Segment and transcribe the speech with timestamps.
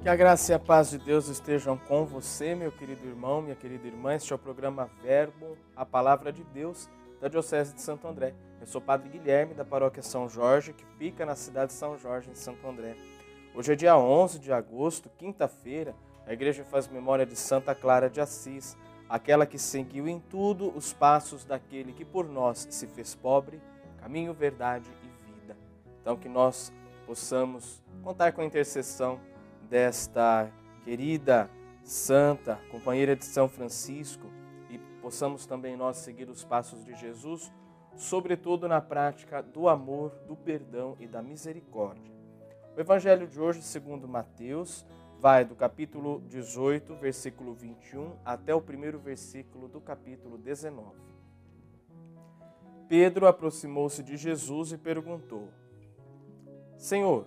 [0.00, 3.56] Que a graça e a paz de Deus estejam com você, meu querido irmão, minha
[3.56, 4.14] querida irmã.
[4.14, 6.88] Este é o programa Verbo, a Palavra de Deus,
[7.20, 8.32] da Diocese de Santo André.
[8.60, 12.30] Eu sou Padre Guilherme, da Paróquia São Jorge, que fica na cidade de São Jorge,
[12.30, 12.96] em Santo André.
[13.52, 15.96] Hoje é dia 11 de agosto, quinta-feira.
[16.24, 18.76] A igreja faz memória de Santa Clara de Assis,
[19.08, 23.60] aquela que seguiu em tudo os passos daquele que por nós se fez pobre,
[24.00, 25.56] caminho, verdade e vida.
[26.00, 26.72] Então, que nós
[27.04, 29.18] possamos contar com a intercessão
[29.68, 30.50] desta
[30.84, 31.50] querida
[31.82, 34.26] santa, companheira de São Francisco,
[34.70, 37.52] e possamos também nós seguir os passos de Jesus,
[37.96, 42.12] sobretudo na prática do amor, do perdão e da misericórdia.
[42.76, 44.86] O evangelho de hoje, segundo Mateus,
[45.18, 50.96] vai do capítulo 18, versículo 21, até o primeiro versículo do capítulo 19.
[52.88, 55.48] Pedro aproximou-se de Jesus e perguntou:
[56.76, 57.26] Senhor,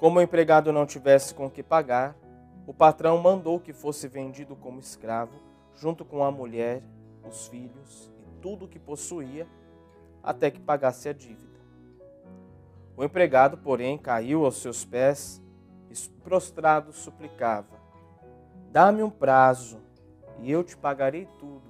[0.00, 2.16] Como o empregado não tivesse com que pagar,
[2.66, 5.38] o patrão mandou que fosse vendido como escravo,
[5.76, 6.82] junto com a mulher,
[7.28, 9.46] os filhos e tudo o que possuía,
[10.22, 11.60] até que pagasse a dívida.
[12.96, 15.42] O empregado, porém, caiu aos seus pés
[16.24, 17.78] prostrado, suplicava:
[18.70, 19.80] Dá-me um prazo
[20.38, 21.69] e eu te pagarei tudo.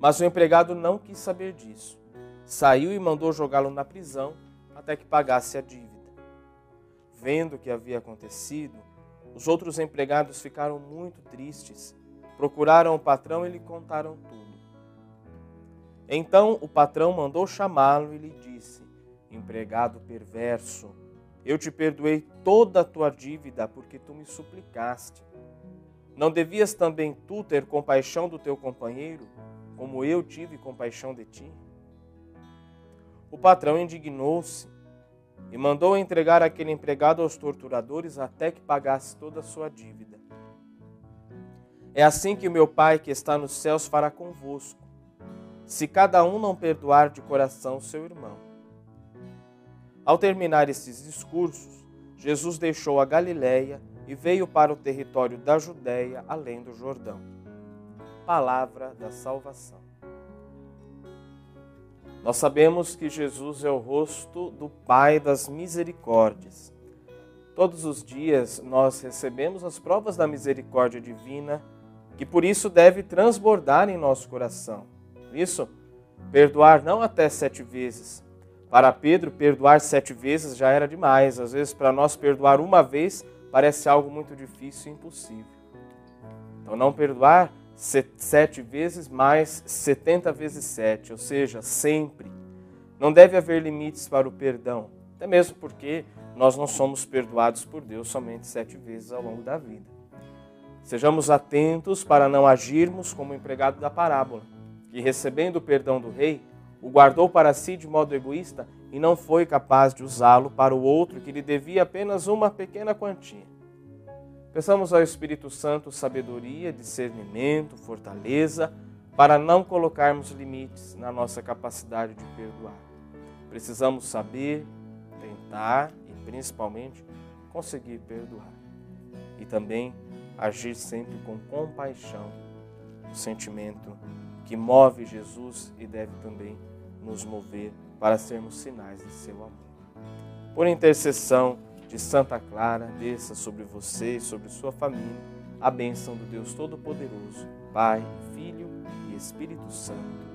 [0.00, 2.00] Mas o empregado não quis saber disso.
[2.46, 4.34] Saiu e mandou jogá-lo na prisão
[4.74, 5.90] até que pagasse a dívida.
[7.14, 8.78] Vendo o que havia acontecido,
[9.34, 11.94] os outros empregados ficaram muito tristes.
[12.38, 14.40] Procuraram o patrão e lhe contaram tudo.
[16.08, 18.82] Então o patrão mandou chamá-lo e lhe disse:
[19.30, 20.90] Empregado perverso,
[21.44, 25.22] eu te perdoei toda a tua dívida porque tu me suplicaste.
[26.16, 29.28] Não devias também tu ter compaixão do teu companheiro,
[29.80, 31.50] como eu tive compaixão de ti?
[33.30, 34.68] O patrão indignou-se
[35.50, 40.20] e mandou entregar aquele empregado aos torturadores até que pagasse toda a sua dívida.
[41.94, 44.86] É assim que o meu Pai que está nos céus fará convosco,
[45.64, 48.36] se cada um não perdoar de coração seu irmão.
[50.04, 51.82] Ao terminar esses discursos,
[52.18, 57.39] Jesus deixou a Galiléia e veio para o território da Judéia, além do Jordão.
[58.26, 59.78] Palavra da salvação.
[62.22, 66.72] Nós sabemos que Jesus é o rosto do Pai das misericórdias.
[67.54, 71.62] Todos os dias nós recebemos as provas da misericórdia divina,
[72.16, 74.86] que por isso deve transbordar em nosso coração.
[75.28, 75.68] Por isso,
[76.30, 78.22] perdoar não até sete vezes,
[78.70, 81.40] para Pedro, perdoar sete vezes já era demais.
[81.40, 85.60] Às vezes, para nós, perdoar uma vez parece algo muito difícil e impossível.
[86.62, 92.30] Então, não perdoar sete vezes mais setenta vezes sete, ou seja, sempre.
[92.98, 96.04] Não deve haver limites para o perdão, até mesmo porque
[96.36, 99.86] nós não somos perdoados por Deus somente sete vezes ao longo da vida.
[100.82, 104.42] Sejamos atentos para não agirmos como o empregado da parábola,
[104.90, 106.42] que recebendo o perdão do rei,
[106.82, 110.82] o guardou para si de modo egoísta e não foi capaz de usá-lo para o
[110.82, 113.46] outro que lhe devia apenas uma pequena quantia.
[114.52, 118.72] Peçamos ao Espírito Santo sabedoria, discernimento, fortaleza,
[119.16, 122.74] para não colocarmos limites na nossa capacidade de perdoar.
[123.48, 124.66] Precisamos saber,
[125.20, 127.04] tentar e principalmente
[127.52, 128.52] conseguir perdoar.
[129.38, 129.94] E também
[130.36, 132.32] agir sempre com compaixão,
[133.10, 133.96] o sentimento
[134.46, 136.58] que move Jesus e deve também
[137.04, 139.52] nos mover para sermos sinais de seu amor.
[140.54, 141.58] Por intercessão
[141.90, 145.20] de Santa Clara, desça sobre você e sobre sua família
[145.60, 148.02] a bênção do Deus Todo-Poderoso, Pai,
[148.32, 148.68] Filho
[149.10, 150.29] e Espírito Santo.